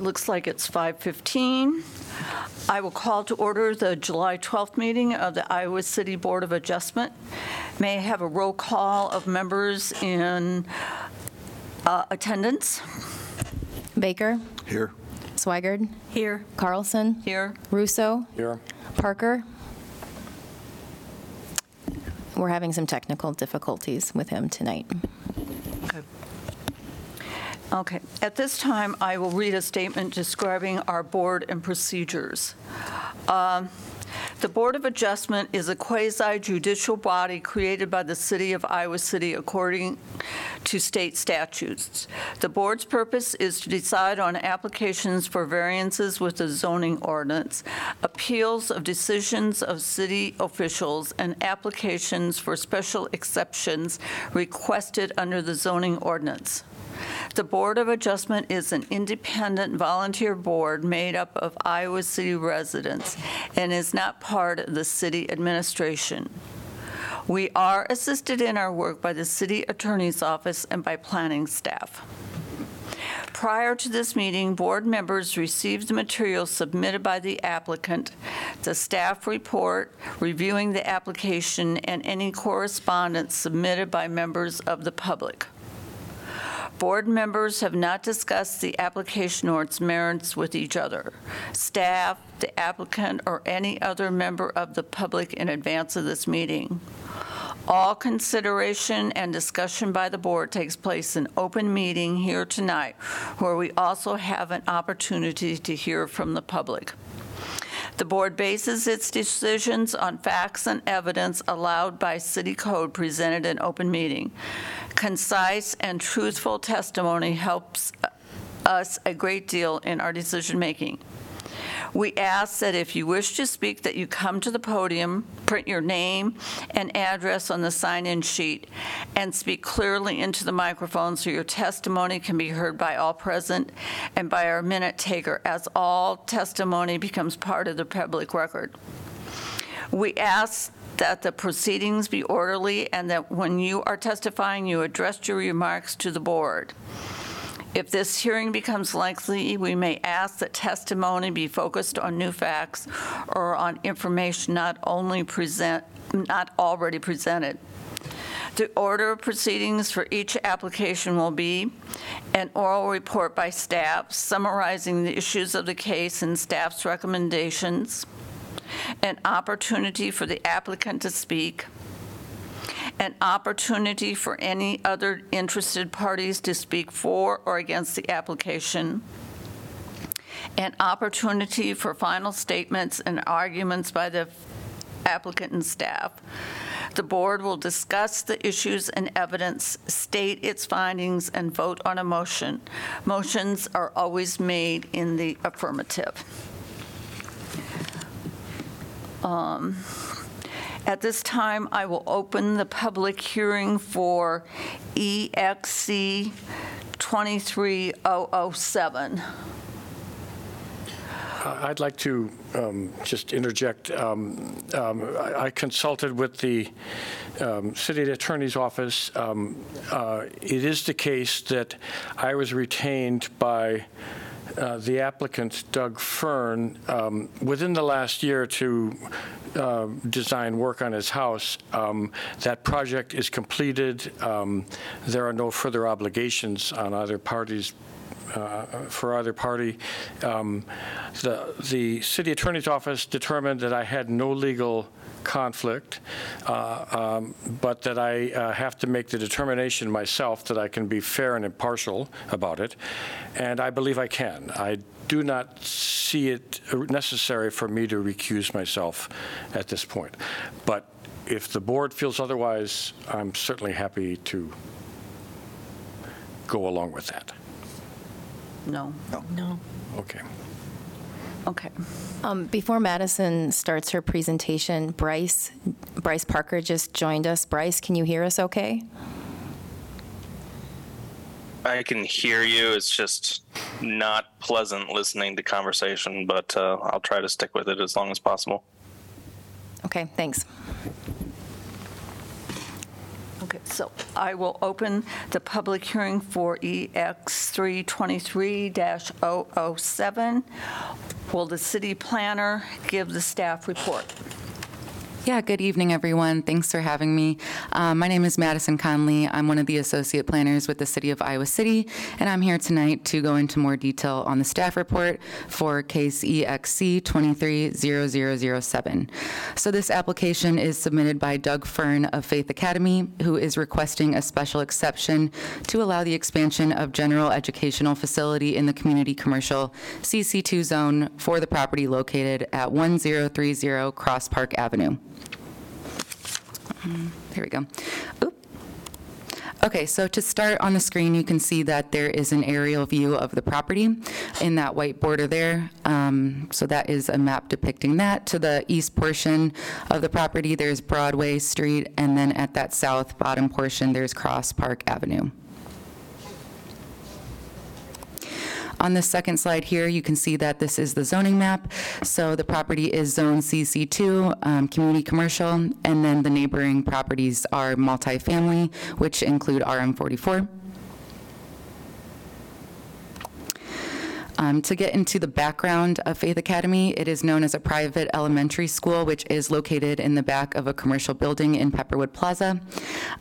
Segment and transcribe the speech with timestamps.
[0.00, 1.82] It looks like it's 5:15.
[2.70, 6.52] I will call to order the July 12th meeting of the Iowa City Board of
[6.52, 7.12] Adjustment.
[7.78, 10.64] May I have a roll call of members in
[11.84, 12.80] uh, attendance?
[13.98, 14.90] Baker, Here.
[15.36, 16.46] Swygard, Here.
[16.56, 17.52] Carlson, Here.
[17.70, 18.58] Russo, Here.
[18.96, 19.44] Parker.
[22.38, 24.86] We're having some technical difficulties with him tonight.
[27.72, 28.00] Okay.
[28.20, 32.56] At this time, I will read a statement describing our board and procedures.
[33.28, 33.68] Um,
[34.40, 39.34] The Board of Adjustment is a quasi-judicial body created by the City of Iowa City
[39.34, 39.98] according
[40.64, 42.08] to state statutes.
[42.40, 47.62] The board's purpose is to decide on applications for variances with the zoning ordinance,
[48.02, 54.00] appeals of decisions of city officials, and applications for special exceptions
[54.32, 56.64] requested under the zoning ordinance.
[57.34, 63.16] The Board of Adjustment is an independent volunteer board made up of Iowa City residents
[63.56, 66.28] and is not part of the city administration.
[67.28, 72.04] We are assisted in our work by the city attorney's office and by planning staff.
[73.32, 78.10] Prior to this meeting, board members received the materials submitted by the applicant,
[78.64, 85.46] the staff report reviewing the application, and any correspondence submitted by members of the public.
[86.80, 91.12] Board members have not discussed the application or its merits with each other,
[91.52, 96.80] staff, the applicant, or any other member of the public in advance of this meeting.
[97.68, 102.96] All consideration and discussion by the board takes place in open meeting here tonight,
[103.36, 106.94] where we also have an opportunity to hear from the public.
[107.98, 113.60] The board bases its decisions on facts and evidence allowed by city code presented in
[113.60, 114.30] open meeting.
[115.00, 117.90] Concise and truthful testimony helps
[118.66, 120.98] us a great deal in our decision-making.
[121.94, 125.66] We ask that if you wish to speak, that you come to the podium, print
[125.66, 126.34] your name
[126.72, 128.66] and address on the sign-in sheet,
[129.16, 133.72] and speak clearly into the microphone so your testimony can be heard by all present
[134.16, 138.76] and by our minute taker, as all testimony becomes part of the public record.
[139.90, 145.26] We ask that the proceedings be orderly and that when you are testifying, you address
[145.26, 146.74] your remarks to the board.
[147.74, 152.86] If this hearing becomes lengthy, we may ask that testimony be focused on new facts
[153.28, 157.56] or on information not only present, not already presented.
[158.56, 161.72] The order of proceedings for each application will be
[162.34, 168.04] an oral report by staff summarizing the issues of the case and staff's recommendations,
[169.02, 171.66] an opportunity for the applicant to speak,
[172.98, 179.02] an opportunity for any other interested parties to speak for or against the application,
[180.56, 184.28] an opportunity for final statements and arguments by the
[185.06, 186.20] applicant and staff.
[186.94, 192.04] The board will discuss the issues and evidence, state its findings, and vote on a
[192.04, 192.60] motion.
[193.04, 196.49] Motions are always made in the affirmative.
[199.22, 199.76] Um,
[200.86, 204.44] At this time, I will open the public hearing for
[204.96, 206.32] EXC
[206.98, 209.22] 23007.
[211.44, 213.90] I'd like to um, just interject.
[213.90, 216.68] Um, um, I I consulted with the
[217.40, 219.10] um, city attorney's office.
[219.16, 219.56] Um,
[219.90, 221.76] uh, It is the case that
[222.16, 223.86] I was retained by
[224.58, 228.96] uh, the applicant, Doug Fern, um, within the last year to
[229.56, 231.58] uh, design work on his house.
[231.72, 234.12] Um, That project is completed.
[234.22, 234.64] Um,
[235.06, 237.72] There are no further obligations on either party's
[238.34, 239.78] uh, for either party.
[240.22, 240.64] Um,
[241.22, 244.86] The the city attorney's office determined that I had no legal
[245.24, 246.00] conflict,
[246.46, 250.86] uh, um, but that I uh, have to make the determination myself that I can
[250.86, 252.76] be fair and impartial about it,
[253.34, 254.50] and I believe I can.
[254.50, 254.78] I
[255.08, 256.60] do not see it
[256.90, 259.08] necessary for me to recuse myself
[259.54, 260.16] at this point.
[260.64, 260.84] But
[261.26, 264.50] if the board feels otherwise, I'm certainly happy to
[266.46, 267.32] go along with that.
[268.66, 268.92] No?
[269.36, 269.58] No.
[269.96, 270.20] Okay.
[271.46, 271.70] Okay.
[272.22, 275.50] Um, Before Madison starts her presentation, Bryce,
[275.94, 277.44] Bryce Parker just joined us.
[277.46, 278.82] Bryce, can you hear us okay?
[281.64, 282.72] I can hear you.
[282.72, 283.42] It's just
[283.82, 288.10] not pleasant listening to conversation, but uh, I'll try to stick with it as long
[288.10, 288.64] as possible.
[289.84, 290.44] Okay, thanks.
[293.52, 300.42] Okay, so I will open the public hearing for EX 323-007.
[301.32, 304.04] Will the city planner give the staff report?
[305.30, 306.42] Yeah, good evening, everyone.
[306.42, 307.36] Thanks for having me.
[307.70, 309.28] Uh, my name is Madison Conley.
[309.28, 311.86] I'm one of the associate planners with the City of Iowa City,
[312.18, 316.24] and I'm here tonight to go into more detail on the staff report for case
[316.24, 319.10] EXC 230007.
[319.54, 324.22] So this application is submitted by Doug Fern of Faith Academy, who is requesting a
[324.22, 325.30] special exception
[325.68, 329.72] to allow the expansion of general educational facility in the community commercial
[330.02, 334.96] CC2 zone for the property located at 1030 Cross Park Avenue.
[337.34, 337.66] There we go.
[338.24, 338.34] Oop.
[339.62, 342.86] Okay, so to start on the screen, you can see that there is an aerial
[342.86, 343.94] view of the property
[344.40, 345.70] in that white border there.
[345.84, 348.24] Um, So that is a map depicting that.
[348.26, 349.52] To the east portion
[349.90, 354.52] of the property, there's Broadway Street, and then at that south bottom portion, there's Cross
[354.54, 355.30] Park Avenue.
[358.80, 361.70] On the second slide here, you can see that this is the zoning map.
[362.02, 367.74] So the property is Zone CC2, um, Community Commercial, and then the neighboring properties are
[367.74, 370.48] multifamily, which include RM44.
[374.40, 378.08] Um, To get into the background of Faith Academy, it is known as a private
[378.14, 382.58] elementary school, which is located in the back of a commercial building in Pepperwood Plaza.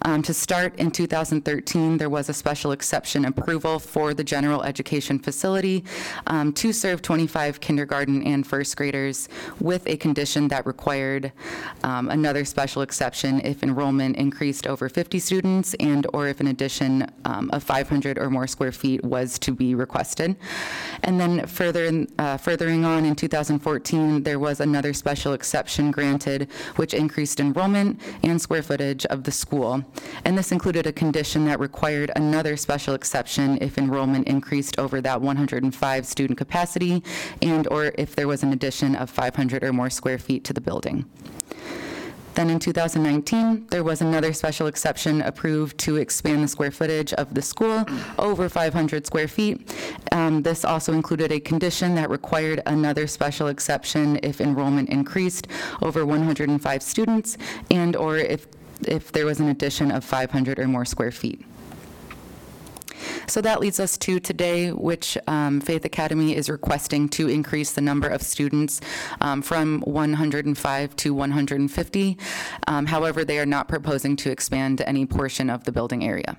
[0.04, 5.20] Um, To start, in 2013, there was a special exception approval for the general education
[5.20, 5.84] facility
[6.28, 9.28] um, to serve 25 kindergarten and first graders
[9.60, 11.34] with a condition that required
[11.84, 17.50] um, another special exception if enrollment increased over 50 students and/or if an addition um,
[17.52, 20.38] of 500 or more square feet was to be requested.
[21.04, 26.50] And then further, in- uh, furthering on, in 2014, there was another special exception granted,
[26.76, 29.82] which increased enrollment and square footage of the school.
[30.26, 35.22] And this included a condition that required another special exception if enrollment increased over that
[35.22, 37.02] 105 student capacity
[37.42, 41.06] and/or if there was an addition of 500 or more square feet to the building.
[42.36, 47.34] Then in 2019, there was another special exception approved to expand the square footage of
[47.34, 47.86] the school
[48.18, 49.76] over 500 square feet.
[50.12, 55.48] Um, This also included a condition that required another special exception if enrollment increased
[55.82, 57.38] over 105 students
[57.70, 58.48] and/or if,
[58.88, 61.44] if there was an addition of 500 or more square feet.
[63.28, 67.82] So that leads us to today, which um, Faith Academy is requesting to increase the
[67.82, 68.82] number of students
[69.22, 72.18] um, from 105 to 150.
[72.68, 76.38] Um, However, they are not proposing to expand any portion of the building area.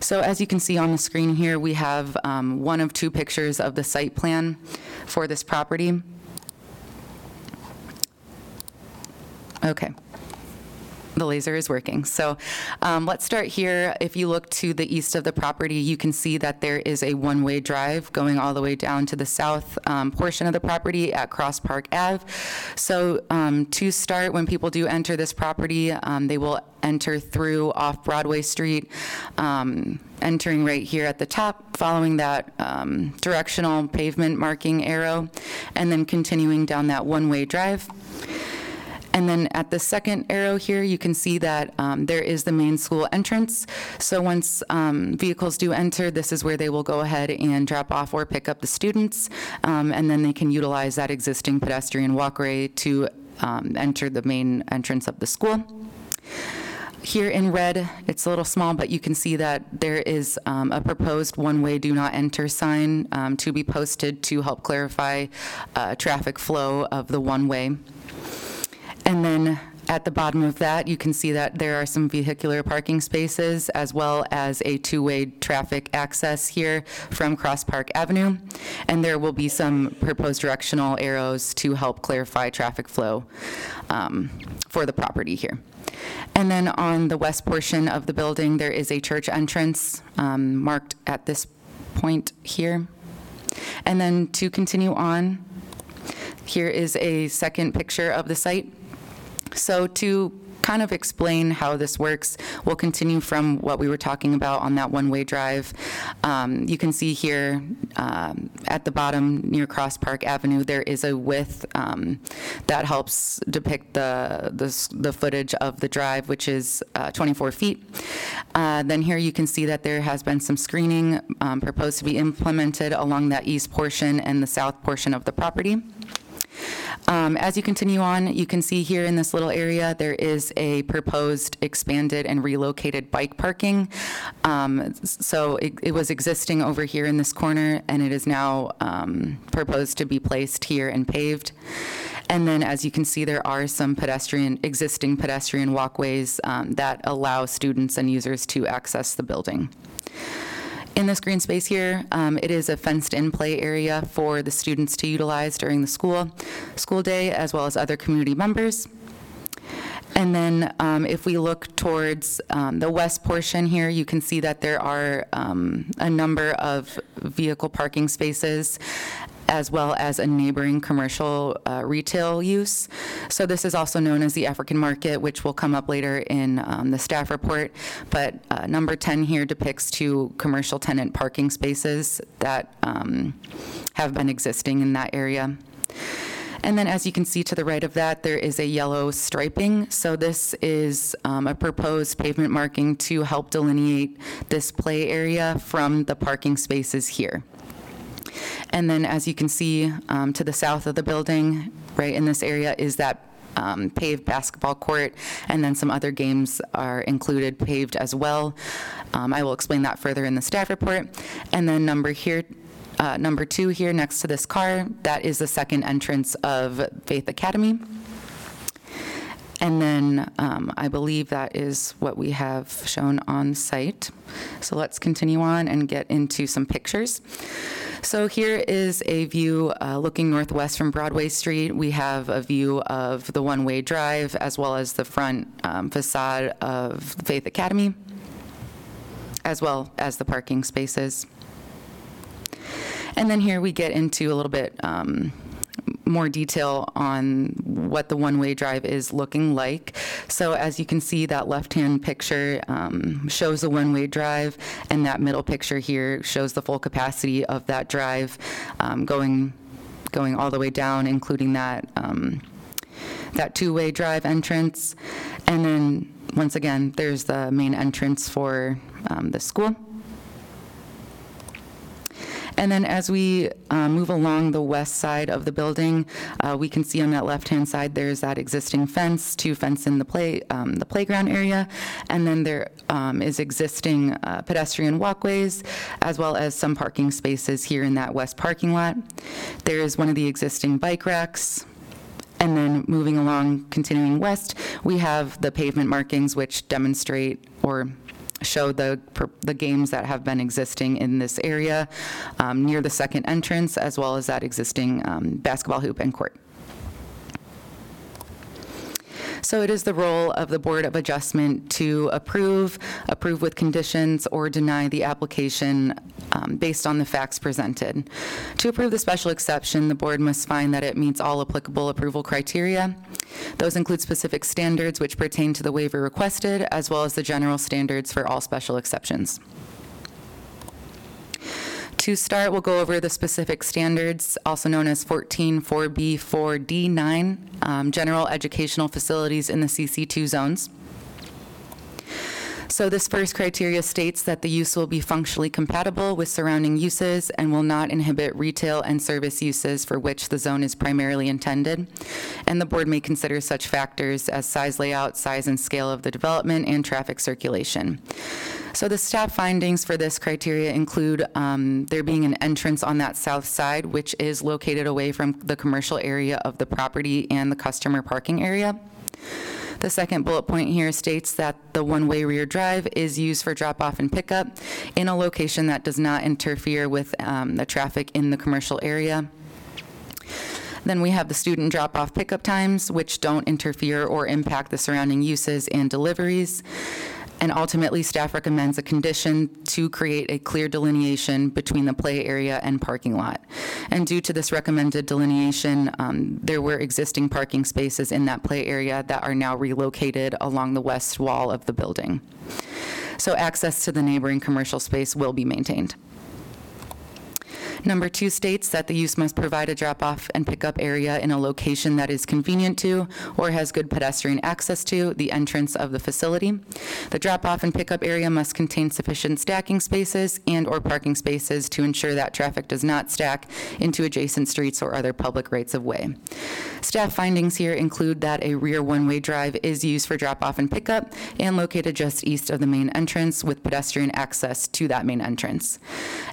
[0.00, 3.10] So as you can see on the screen here, we have um, one of two
[3.10, 4.56] pictures of the site plan
[5.06, 6.02] for this property.
[9.64, 9.92] Okay
[11.20, 12.04] the laser is working.
[12.04, 12.36] So
[12.82, 13.94] um, let's start here.
[14.00, 17.02] If you look to the east of the property, you can see that there is
[17.02, 20.60] a one-way drive going all the way down to the south um, portion of the
[20.60, 22.24] property at Cross Park Ave.
[22.74, 27.72] So um, to start, when people do enter this property, um, they will enter through
[27.72, 28.90] off Broadway Street,
[29.36, 35.28] um, entering right here at the top, following that um, directional pavement marking arrow,
[35.74, 37.86] and then continuing down that one-way drive.
[39.12, 42.52] And then at the second arrow here, you can see that um, there is the
[42.52, 43.66] main school entrance.
[43.98, 47.92] So once um, vehicles do enter, this is where they will go ahead and drop
[47.92, 49.28] off or pick up the students,
[49.64, 53.08] um, and then they can utilize that existing pedestrian walkway to
[53.40, 55.64] um, enter the main entrance of the school.
[57.02, 60.70] Here in red, it's a little small, but you can see that there is um,
[60.70, 65.26] a proposed one-way do not enter sign um, to be posted to help clarify
[65.74, 67.76] uh, traffic flow of the one-way.
[69.04, 72.62] And then at the bottom of that, you can see that there are some vehicular
[72.62, 78.36] parking spaces as well as a two-way traffic access here from Cross Park Avenue.
[78.86, 83.24] And there will be some proposed directional arrows to help clarify traffic flow
[83.88, 84.30] um,
[84.68, 85.58] for the property here.
[86.36, 90.56] And then on the west portion of the building, there is a church entrance um,
[90.56, 91.48] marked at this
[91.94, 92.86] point here.
[93.84, 95.44] And then to continue on,
[96.44, 98.72] here is a second picture of the site.
[99.54, 104.34] So to kind of explain how this works, we'll continue from what we were talking
[104.34, 105.72] about on that one-way drive.
[106.22, 107.62] Um, You can see here
[107.96, 112.20] um, at the bottom near Cross Park Avenue, there is a width um,
[112.66, 114.70] that helps depict the, the
[115.06, 117.82] the footage of the drive, which is uh, 24 feet.
[118.54, 122.04] Uh, Then here you can see that there has been some screening um, proposed to
[122.04, 125.76] be implemented along that east portion and the south portion of the property.
[127.08, 130.52] Um, As you continue on, you can see here in this little area, there is
[130.56, 133.88] a proposed expanded and relocated bike parking.
[134.44, 138.72] Um, So it it was existing over here in this corner, and it is now
[138.80, 141.52] um, proposed to be placed here and paved.
[142.28, 147.00] And then, as you can see, there are some pedestrian, existing pedestrian walkways um, that
[147.02, 149.68] allow students and users to access the building.
[151.00, 154.98] In this green space here, um, it is a fenced-in play area for the students
[154.98, 156.30] to utilize during the school,
[156.76, 158.86] school day, as well as other community members.
[160.14, 164.40] And then um, if we look towards um, the west portion here, you can see
[164.40, 168.78] that there are um, a number of vehicle parking spaces
[169.50, 172.88] as well as a neighboring commercial uh, retail use.
[173.28, 176.60] So this is also known as the African Market, which will come up later in
[176.60, 177.72] um, the staff report.
[178.10, 183.38] But uh, number 10 here depicts two commercial tenant parking spaces that um,
[183.94, 185.56] have been existing in that area.
[186.62, 189.10] And then, as you can see to the right of that, there is a yellow
[189.10, 189.88] striping.
[189.90, 194.18] So this is um, a proposed pavement marking to help delineate
[194.50, 197.42] this play area from the parking spaces here.
[198.70, 202.24] And then, as you can see um, to the south of the building, right in
[202.24, 205.14] this area, is that um, paved basketball court,
[205.48, 208.54] and then some other games are included paved as well.
[209.12, 211.08] Um, I will explain that further in the staff report.
[211.52, 212.44] And then number here,
[212.98, 217.28] uh, number two here next to this car, that is the second entrance of Faith
[217.28, 217.78] Academy.
[219.60, 224.10] And then um, I believe that is what we have shown on site.
[224.60, 227.20] So let's continue on and get into some pictures.
[228.02, 231.76] So here is a view uh, looking northwest from Broadway Street.
[231.76, 236.54] We have a view of the one-way drive as well as the front um, facade
[236.62, 237.92] of Faith Academy,
[239.44, 241.26] as well as the parking spaces.
[243.16, 245.32] And then here we get into a little bit um,
[246.04, 249.96] more detail on what the one-way drive is looking like.
[250.28, 254.58] So as you can see, that left-hand picture um, shows the one-way drive,
[254.90, 258.38] and that middle picture here shows the full capacity of that drive
[258.80, 259.52] um, going,
[260.10, 262.42] going all the way down, including that, um,
[263.34, 264.96] that two-way drive entrance.
[265.46, 269.76] And then, once again, there's the main entrance for um, the school.
[272.56, 276.06] And then as we uh, move along the west side of the building,
[276.40, 279.98] uh, we can see on that left-hand side, there's that existing fence to fence in
[279.98, 281.68] the play, um, the playground area.
[282.08, 285.62] And then there um, is existing uh, pedestrian walkways,
[286.02, 288.96] as well as some parking spaces here in that west parking lot.
[289.64, 291.66] There is one of the existing bike racks.
[292.42, 297.90] And then moving along, continuing west, we have the pavement markings which demonstrate or
[298.42, 298.98] show the,
[299.40, 301.88] the games that have been existing in this area
[302.38, 306.34] um, near the second entrance, as well as that existing um, basketball hoop and court.
[309.42, 312.78] So it is the role of the Board of Adjustment to approve,
[313.08, 315.94] approve with conditions, or deny the application
[316.32, 318.08] um, based on the facts presented.
[318.58, 322.22] To approve the special exception, the board must find that it meets all applicable approval
[322.22, 322.94] criteria.
[323.58, 327.58] Those include specific standards which pertain to the waiver requested, as well as the general
[327.58, 329.40] standards for all special exceptions.
[332.00, 338.88] To start, we'll go over the specific standards, also known as 144B4D9, um, general educational
[338.88, 340.70] facilities in the CC2 zones.
[342.70, 347.28] So this first criteria states that the use will be functionally compatible with surrounding uses
[347.30, 351.86] and will not inhibit retail and service uses for which the zone is primarily intended.
[352.46, 356.10] And the board may consider such factors as size layout, size and scale of the
[356.10, 358.00] development, and traffic circulation.
[358.72, 363.16] So the staff findings for this criteria include um, there being an entrance on that
[363.16, 367.56] south side, which is located away from the commercial area of the property and the
[367.56, 368.78] customer parking area.
[369.80, 373.98] The second bullet point here states that the one-way rear drive is used for drop-off
[373.98, 374.46] and pickup
[374.94, 379.28] in a location that does not interfere with um, the traffic in the commercial area.
[380.84, 385.22] Then we have the student drop-off pickup times, which don't interfere or impact the surrounding
[385.22, 386.62] uses and deliveries.
[387.40, 392.60] And ultimately, staff recommends a condition to create a clear delineation between the play area
[392.62, 393.42] and parking lot.
[393.90, 398.66] And due to this recommended delineation, um, there were existing parking spaces in that play
[398.66, 402.20] area that are now relocated along the west wall of the building.
[403.16, 405.94] So access to the neighboring commercial space will be maintained.
[407.84, 411.38] Number two states that the use must provide a drop-off and pickup area in a
[411.38, 415.98] location that is convenient to or has good pedestrian access to the entrance of the
[415.98, 416.58] facility.
[417.10, 422.14] The drop-off and pickup area must contain sufficient stacking spaces and/or parking spaces to ensure
[422.14, 426.14] that traffic does not stack into adjacent streets or other public rights-of-way.
[426.82, 431.14] Staff findings here include that a rear one-way drive is used for drop-off and pickup
[431.38, 435.78] and located just east of the main entrance with pedestrian access to that main entrance.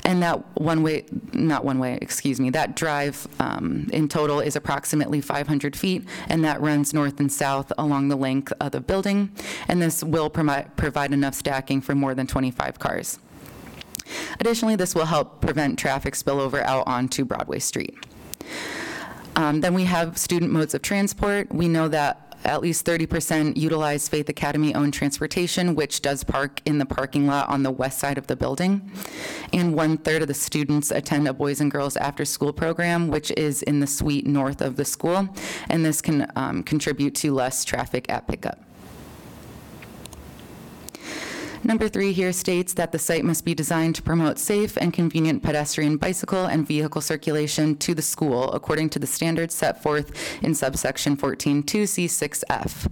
[0.04, 1.06] And that one-way,
[1.38, 6.60] not one-way, excuse me, that drive um, in total is approximately 500 feet, and that
[6.62, 9.32] runs north and south along the length of the building,
[9.68, 13.20] and this will promi- provide enough stacking for more than 25 cars.
[14.40, 17.96] Additionally, this will help prevent traffic spillover out onto Broadway Street.
[19.36, 21.54] Um, Then we have student modes of transport.
[21.54, 26.86] We know that at least 30% utilize Faith Academy-owned transportation, which does park in the
[26.86, 28.90] parking lot on the west side of the building.
[29.54, 33.82] And one-third of the students attend a Boys and Girls After-School program, which is in
[33.82, 35.30] the suite north of the school,
[35.70, 38.67] and this can um, contribute to less traffic at pickup.
[41.64, 45.44] Number three here states that the site must be designed to promote safe and convenient
[45.44, 50.12] pedestrian, bicycle, and vehicle circulation to the school according to the standards set forth
[50.44, 52.90] in subsection 14-2C6F.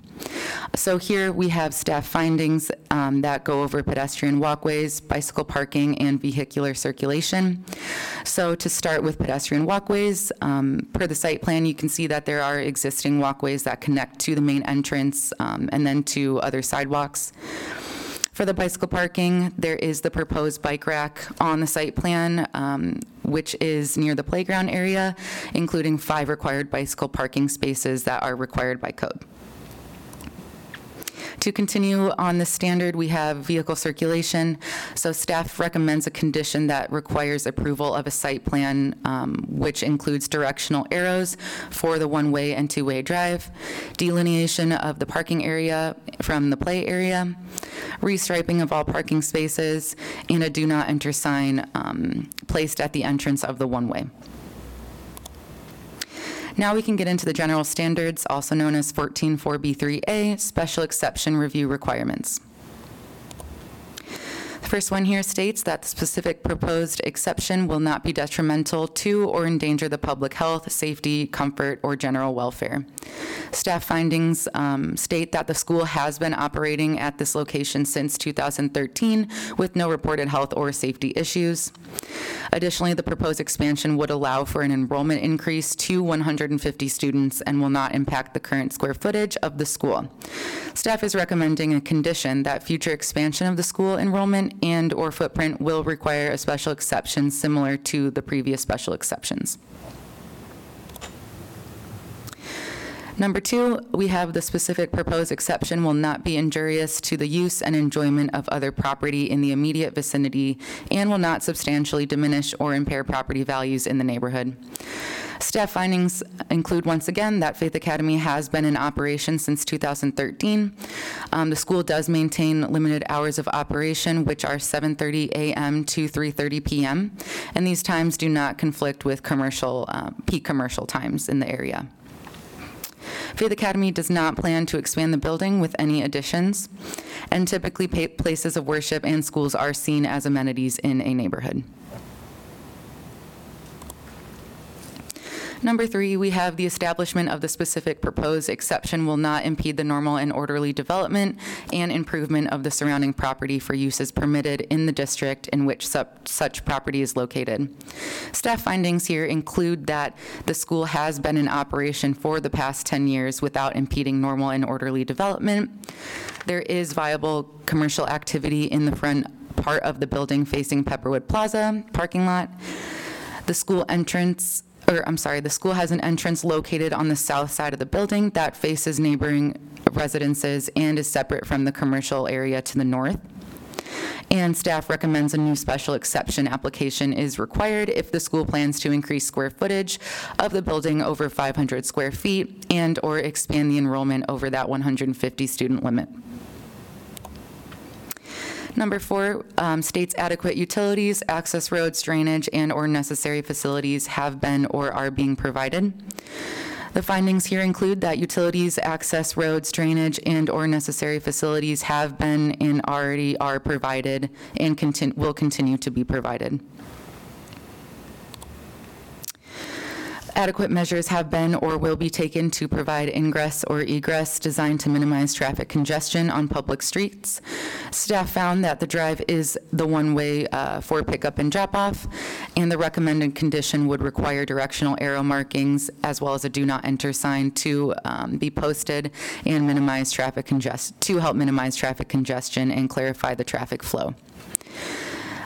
[0.75, 6.19] So here we have staff findings um, that go over pedestrian walkways, bicycle parking, and
[6.19, 7.63] vehicular circulation.
[8.23, 12.25] So to start with pedestrian walkways, um, per the site plan, you can see that
[12.25, 16.61] there are existing walkways that connect to the main entrance um, and then to other
[16.61, 17.31] sidewalks.
[18.35, 22.99] For the bicycle parking, there is the proposed bike rack on the site plan, um,
[23.23, 25.15] which is near the playground area,
[25.53, 29.23] including five required bicycle parking spaces that are required by code.
[31.39, 34.57] To continue on the standard, we have vehicle circulation.
[34.95, 40.27] So staff recommends a condition that requires approval of a site plan, um, which includes
[40.27, 41.37] directional arrows
[41.69, 43.51] for the one-way and two-way drive,
[43.97, 47.35] delineation of the parking area from the play area,
[48.01, 49.95] restriping of all parking spaces,
[50.29, 54.07] and a do not enter sign um, placed at the entrance of the one-way.
[56.57, 61.67] Now we can get into the general standards, also known as 144B3A, Special Exception Review
[61.67, 62.39] Requirements.
[64.65, 69.29] The first one here states that the specific proposed exception will not be detrimental to
[69.29, 72.83] or endanger the public health, safety, comfort, or general welfare.
[73.51, 79.29] Staff findings um, state that the school has been operating at this location since 2013
[79.59, 81.71] with no reported health or safety issues.
[82.51, 87.69] Additionally, the proposed expansion would allow for an enrollment increase to 150 students and will
[87.69, 90.11] not impact the current square footage of the school.
[90.73, 95.83] Staff is recommending a condition that future expansion of the school enrollment and/or footprint will
[95.83, 99.57] require a special exception similar to the previous special exceptions.
[103.17, 107.61] Number two, we have the specific proposed exception will not be injurious to the use
[107.61, 110.59] and enjoyment of other property in the immediate vicinity
[110.91, 114.57] and will not substantially diminish or impair property values in the neighborhood.
[115.39, 120.75] Staff findings include, once again, that Faith Academy has been in operation since 2013.
[121.31, 125.83] Um, The school does maintain limited hours of operation, which are 7:30 a.m.
[125.85, 127.11] to 3:30 p.m.,
[127.53, 131.87] and these times do not conflict with commercial, uh, peak commercial times in the area.
[133.35, 136.69] Faith Academy does not plan to expand the building with any additions,
[137.29, 141.63] and typically pa- places of worship and schools are seen as amenities in a neighborhood.
[145.63, 149.83] Number three, we have the establishment of the specific proposed exception will not impede the
[149.83, 151.39] normal and orderly development
[151.71, 156.65] and improvement of the surrounding property for uses permitted in the district in which such
[156.65, 157.73] property is located.
[158.33, 163.07] Staff findings here include that the school has been in operation for the past 10
[163.07, 165.71] years without impeding normal and orderly development.
[166.45, 171.83] There is viable commercial activity in the front part of the building facing Pepperwood Plaza
[171.93, 172.49] parking lot.
[173.45, 177.51] The school entrance, or I'm sorry, the school has an entrance located on the south
[177.51, 179.55] side of the building that faces neighboring
[179.93, 183.19] residences and is separate from the commercial area to the north.
[184.31, 188.91] And staff recommends a new special exception application is required if the school plans to
[188.91, 189.99] increase square footage
[190.39, 195.83] of the building over 500 square feet and/or expand the enrollment over that 150 student
[195.83, 196.09] limit.
[198.75, 204.91] Number four um, states adequate utilities, access roads, drainage, and/or necessary facilities have been or
[204.91, 205.93] are being provided.
[206.93, 212.81] The findings here include that utilities, access roads, drainage, and/or necessary facilities have been and
[212.85, 214.77] already are provided and
[215.17, 216.61] will continue to be provided.
[220.35, 224.89] Adequate measures have been or will be taken to provide ingress or egress designed to
[224.89, 227.39] minimize traffic congestion on public streets.
[227.91, 232.05] Staff found that the drive is the one-way uh, for pickup and drop-off,
[232.57, 236.83] and the recommended condition would require directional arrow markings as well as a do not
[236.83, 239.11] enter sign to um, be posted
[239.45, 244.13] and minimize traffic congest, to help minimize traffic congestion and clarify the traffic flow.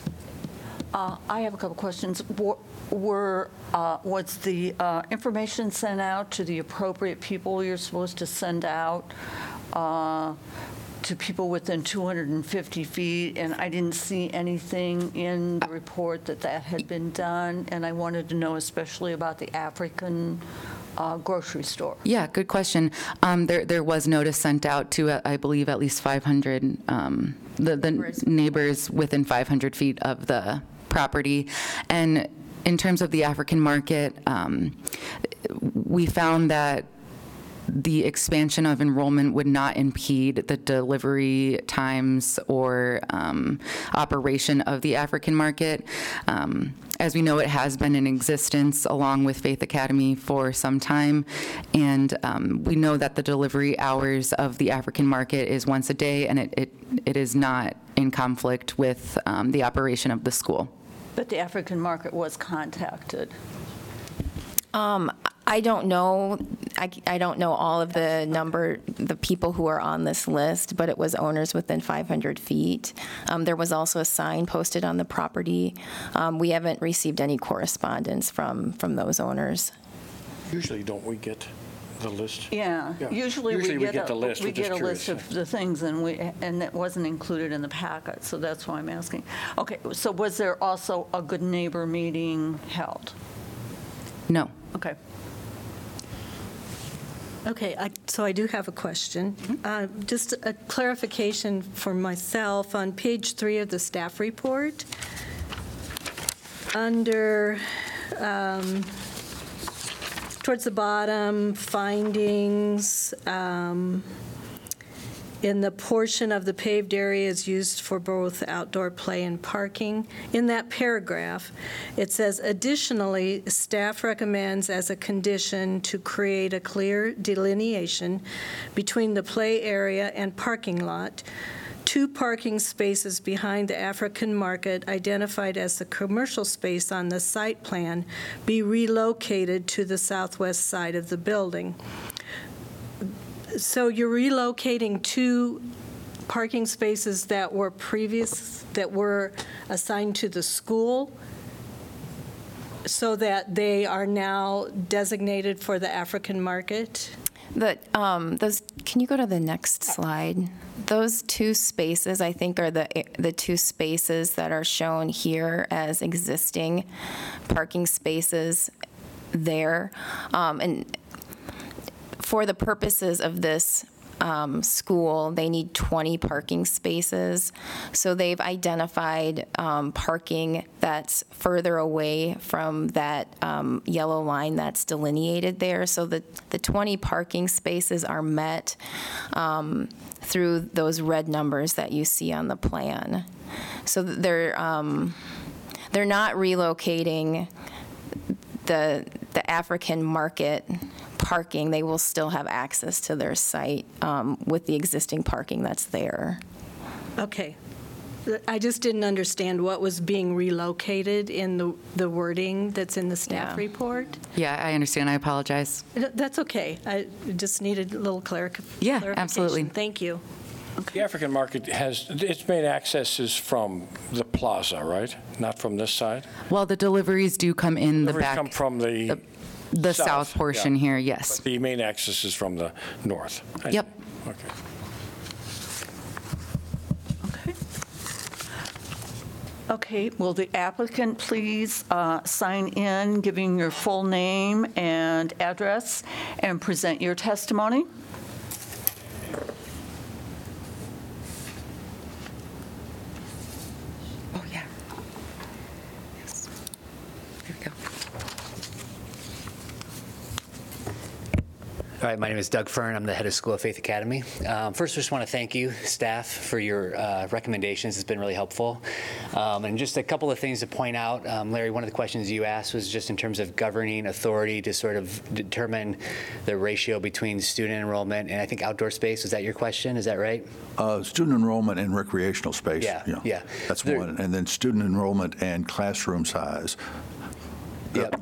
[0.94, 2.22] Uh, I have a couple questions.
[2.38, 2.56] Were-
[2.90, 8.26] Were, uh, was the uh, information sent out to the appropriate people you're supposed to
[8.26, 9.12] send out
[9.74, 10.32] uh,
[11.02, 13.36] to people within 250 feet?
[13.36, 17.92] And I didn't see anything in the report that that had been done, and I
[17.92, 20.40] wanted to know especially about the African
[20.96, 21.96] uh, grocery store.
[22.04, 22.90] Yeah, good question.
[23.22, 27.34] Um, There, there was notice sent out to, uh, I believe, at least 500, um,
[27.58, 31.48] the, the neighbors within 500 feet of the property.
[31.88, 32.28] And
[32.64, 34.76] in terms of the African market, um,
[35.74, 36.84] we found that
[37.68, 43.60] the expansion of enrollment would not impede the delivery times or um,
[43.94, 45.84] operation of the African market.
[46.26, 50.80] Um, As we know, it has been in existence along with Faith Academy for some
[50.80, 51.24] time,
[51.72, 55.94] and um, we know that the delivery hours of the African market is once a
[55.94, 56.72] day, and it- it
[57.06, 60.68] it is not in conflict with um, the operation of the school.
[61.14, 63.32] But the African market was contacted.
[65.50, 66.38] I don't know,
[66.76, 70.76] I, I don't know all of the number, the people who are on this list,
[70.76, 72.92] but it was owners within 500 feet.
[73.30, 75.74] Um, There was also a sign posted on the property.
[76.14, 79.72] Um, We haven't received any correspondence from, from those owners.
[80.52, 81.48] Usually, don't we get
[82.00, 82.48] the list?
[82.52, 83.08] Yeah, Yeah.
[83.08, 84.42] usually we Usually we get get a, the list.
[84.42, 87.06] we We're just get a list curious, of the things, and we, and that wasn't
[87.06, 89.22] included in the packet, so that's why I'm asking.
[89.56, 93.14] Okay, so was there also a good neighbor meeting held?
[94.28, 94.50] No.
[94.76, 94.94] Okay.
[97.46, 99.36] Okay, I- so I do have a question.
[99.64, 104.84] Uh, Just a clarification for myself, on page three of the staff report,
[106.74, 107.58] under,
[108.18, 108.82] um,
[110.42, 114.02] towards the bottom, findings, um,
[115.42, 120.06] in the portion of the paved areas used for both outdoor play and parking.
[120.32, 121.52] In that paragraph,
[121.96, 128.20] it says, additionally, staff recommends as a condition to create a clear delineation
[128.74, 131.22] between the play area and parking lot,
[131.84, 137.62] two parking spaces behind the African market identified as the commercial space on the site
[137.62, 138.04] plan
[138.44, 141.74] be relocated to the southwest side of the building.
[143.58, 145.60] So you're relocating two
[146.28, 149.32] parking spaces that were previous, that were
[149.68, 151.10] assigned to the school,
[152.86, 157.10] so that they are now designated for the African market?
[157.54, 160.48] The, um, those, can you go to the next slide?
[160.86, 166.00] Those two spaces, I think, are the, the two spaces that are shown here as
[166.00, 166.84] existing
[167.48, 168.70] parking spaces
[169.32, 169.90] there.
[170.32, 170.96] Um, And
[172.28, 173.86] for the purposes of this
[174.20, 177.54] um, school, they need 20 parking spaces.
[177.92, 185.58] So they've identified um, parking that's further away from that um, yellow line that's delineated
[185.58, 185.86] there.
[185.86, 188.76] So the, the 20 parking spaces are met
[189.32, 189.88] um,
[190.20, 193.24] through those red numbers that you see on the plan.
[193.86, 195.14] So they're, um,
[195.92, 197.48] they're not relocating
[198.66, 200.64] the, the African market
[201.18, 205.84] parking, they will still have access to their site um, with the existing parking that's
[205.84, 206.40] there.
[207.18, 207.56] Okay.
[208.46, 213.16] I just didn't understand what was being relocated in the, the wording that's in the
[213.16, 213.56] staff Yeah.
[213.56, 214.18] report.
[214.36, 215.08] Yeah, I understand.
[215.08, 215.82] I apologize.
[215.94, 216.78] That's okay.
[216.84, 219.18] I just needed a little claric- Yeah, clarification.
[219.22, 219.64] absolutely.
[219.64, 220.20] Thank you.
[220.78, 225.14] The African market has, its main access is from the plaza, right?
[225.40, 226.24] Not from this side?
[226.50, 228.36] Well, the deliveries do come in the Deliveries back.
[228.36, 229.18] come from the,
[229.72, 230.80] The south, south portion yeah.
[230.80, 231.40] here, yes.
[231.40, 232.72] the main access is from the
[233.04, 233.42] north.
[233.64, 233.86] I Yep.
[234.24, 234.30] see.
[234.30, 234.48] Okay.
[237.26, 237.54] Okay.
[239.70, 246.04] Okay, will the applicant please uh, sign in, giving your full name and address,
[246.38, 247.84] and present your testimony?
[254.34, 254.62] Oh, yeah.
[256.20, 256.48] Yes.
[257.46, 257.70] There we go.
[262.08, 262.96] All right, my name is Doug Fern.
[262.96, 264.22] I'm the head of School of Faith Academy.
[264.46, 267.98] Um, first, I just want to thank you, staff, for your uh, recommendations.
[267.98, 268.80] It's been really helpful.
[269.34, 271.26] Um, and just a couple of things to point out.
[271.26, 274.62] Um, Larry, one of the questions you asked was just in terms of governing authority
[274.62, 275.98] to sort of determine
[276.46, 279.24] the ratio between student enrollment and I think outdoor space.
[279.24, 279.98] Was that your question?
[279.98, 280.46] Is that right?
[280.78, 282.84] Uh, Student enrollment and recreational space.
[282.84, 283.42] Yeah, yeah.
[283.66, 284.16] That's There- one.
[284.18, 286.78] And then student enrollment and classroom size.
[287.94, 288.20] Yep.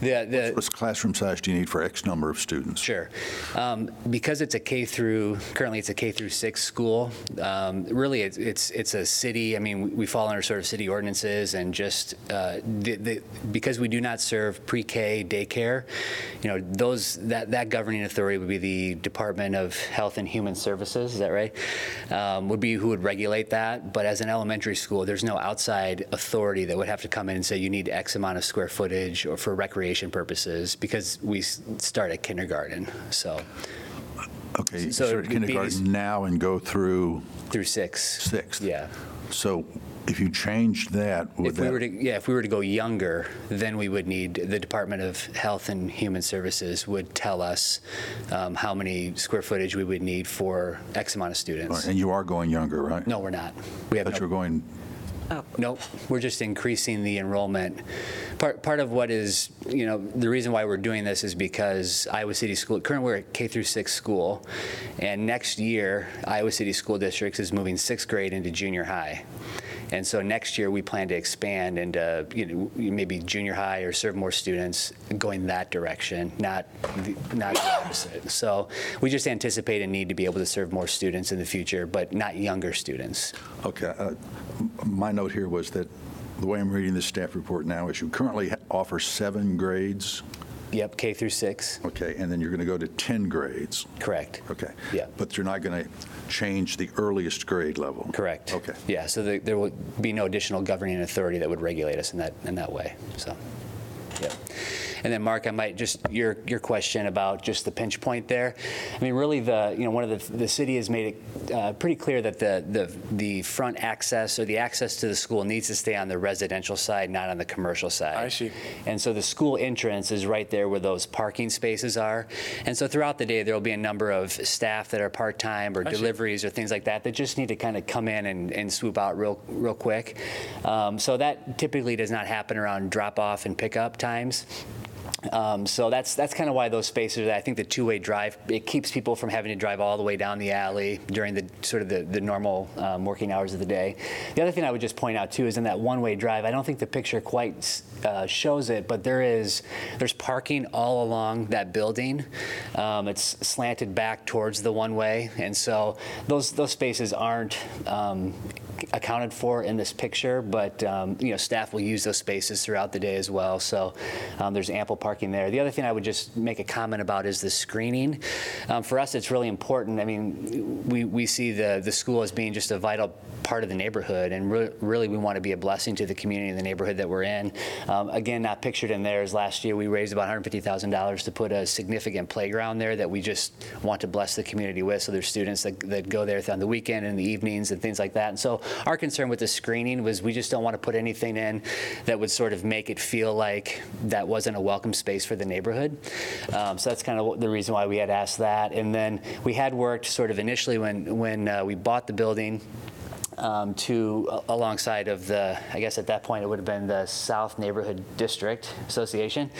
[0.00, 2.80] The, the, What's classroom size do you need for X number of students?
[2.80, 3.10] Sure.
[3.54, 8.22] Um, Because it's a K through, currently it's a K through six school, um, really,
[8.22, 11.54] it's, it's it's a city, I mean, we- we fall under sort of city ordinances
[11.54, 13.22] and just, uh, the- the-
[13.52, 15.84] because we do not serve pre-K daycare,
[16.42, 20.54] you know, those, that, that governing authority would be the Department of Health and Human
[20.54, 21.54] Services, is that right?
[22.10, 26.04] Um, Would be who would regulate that, but as an elementary school, there's no outside
[26.12, 28.68] authority that would have to come in and say, you need X amount of square
[28.68, 33.40] footage or for recreation purposes, because we s- start at kindergarten, so,
[34.56, 38.22] Okay, you So start it would be- kindergarten now and go through through six.
[38.22, 38.62] sixth.
[38.62, 38.86] Yeah.
[39.30, 39.64] So
[40.06, 42.60] if you changed that, would If we were to, yeah, if we were to go
[42.60, 47.80] younger, then we would need, the Department of Health and Human Services would tell us
[48.30, 51.86] um, how many square footage we would need for X amount of students.
[51.88, 53.04] and you are going younger, right?
[53.08, 53.54] No, we're not.
[53.90, 54.36] We have But you're no,
[55.30, 57.80] going, nope, we're just increasing the enrollment.
[58.38, 62.06] Part, part of what is, you know, the reason why we're doing this is because
[62.12, 64.46] Iowa City School, currently we're at K through six school,
[64.98, 69.24] and next year, Iowa City School Districts is moving sixth grade into junior high.
[69.94, 73.92] And so next year, we plan to expand into, you know, maybe junior high or
[73.92, 76.66] serve more students going that direction, not,
[77.04, 78.28] the- not the opposite.
[78.28, 78.68] So
[79.00, 81.86] we just anticipate a need to be able to serve more students in the future,
[81.86, 83.34] but not younger students.
[83.64, 84.14] Okay, uh,
[84.84, 85.88] my note here was that
[86.40, 90.24] the way I'm reading this staff report now is you currently offer seven grades,
[90.72, 94.42] Yep, K through six, okay, and then you're going to go to 10 grades, correct.
[94.50, 94.72] okay?
[94.92, 95.06] Yeah.
[95.16, 95.90] But you're not going to
[96.28, 98.08] change the earliest grade level?
[98.12, 98.52] Correct.
[98.54, 98.72] Okay.
[98.86, 99.70] Yeah, so there- there will
[100.00, 103.36] be no additional governing authority that would regulate us in that, in that way, so,
[104.20, 104.32] yeah.
[105.04, 108.54] And then, Mark, I might just, your, your question about just the pinch point there.
[108.98, 111.74] I mean, really, the, you know, one of the, the city has made it uh,
[111.74, 115.66] pretty clear that the, the, the front access or the access to the school needs
[115.66, 118.16] to stay on the residential side, not on the commercial side.
[118.16, 118.50] I see.
[118.86, 122.26] And so the school entrance is right there where those parking spaces are.
[122.64, 125.76] And so throughout the day, there will be a number of staff that are part-time
[125.76, 125.98] or I see.
[125.98, 128.72] deliveries or things like that that just need to kind of come in and, and
[128.72, 130.16] swoop out real, real quick.
[130.64, 134.46] Um, so that typically does not happen around drop-off and pickup times.
[135.32, 137.28] Um, so that's that's kind of why those spaces.
[137.28, 140.16] I think the two-way drive it keeps people from having to drive all the way
[140.16, 143.66] down the alley during the sort of the, the normal um, working hours of the
[143.66, 143.96] day.
[144.34, 146.44] The other thing I would just point out too is in that one-way drive.
[146.44, 149.62] I don't think the picture quite uh, shows it, but there is
[149.98, 152.24] there's parking all along that building.
[152.74, 155.96] Um, it's slanted back towards the one-way, and so
[156.28, 157.56] those those spaces aren't.
[158.92, 162.92] Accounted for in this picture, but um, you know staff will use those spaces throughout
[162.92, 163.58] the day as well.
[163.58, 163.94] So
[164.38, 165.50] um, there's ample parking there.
[165.50, 168.22] The other thing I would just make a comment about is the screening.
[168.68, 170.00] Um, for us, it's really important.
[170.00, 173.68] I mean, we, we see the the school as being just a vital part of
[173.68, 176.58] the neighborhood, and re- really we want to be a blessing to the community and
[176.58, 177.52] the neighborhood that we're in.
[177.88, 181.52] Um, again, not pictured in there is last year we raised about $150,000 to put
[181.52, 183.52] a significant playground there that we just
[183.82, 185.02] want to bless the community with.
[185.02, 187.98] So there's students that, that go there on the weekend and the evenings and things
[187.98, 188.30] like that.
[188.30, 191.36] And so our concern with the screening was we just don't want to put anything
[191.36, 191.62] in
[192.06, 195.44] that would sort of make it feel like that wasn't a welcome space for the
[195.44, 195.96] neighborhood.
[196.52, 198.72] Um, so that's kind of the reason why we had asked that.
[198.72, 202.60] And then we had worked sort of initially when when uh, we bought the building
[203.38, 207.06] um, to alongside of the, I guess at that point it would have been the
[207.06, 209.50] South Neighborhood District Association,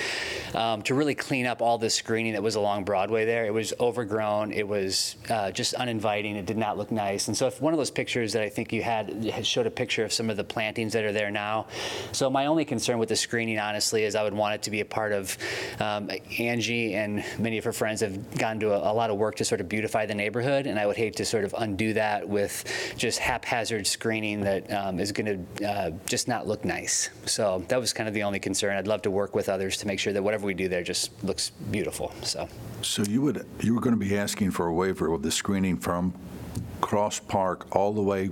[0.55, 3.45] um, to really clean up all the screening that was along Broadway there.
[3.47, 4.53] It was overgrown.
[4.53, 6.37] It was uh, just uninviting.
[6.37, 7.29] It did not look nice.
[7.29, 9.71] And so, if one of those pictures that I think you had had showed a
[9.71, 11.67] picture of some of the plantings that are there now.
[12.13, 14.81] So my only concern with the screening, honestly, is I would want it to be
[14.81, 15.37] a part of
[15.81, 19.37] um, Angie and many of her friends have gone to a, a lot of work
[19.37, 22.29] to sort of beautify the neighborhood, and I would hate to sort of undo that
[22.29, 22.65] with
[22.97, 27.11] just haphazard screening that um, is going to uh, just not look nice.
[27.27, 28.77] So that was kind of the only concern.
[28.77, 31.11] I'd love to work with others to make sure that whatever we do there just
[31.25, 32.13] looks beautiful.
[32.23, 32.49] So
[32.83, 35.77] So you would, you were going to be asking for a waiver of the screening
[35.77, 36.15] from
[36.81, 38.31] Cross Park all the way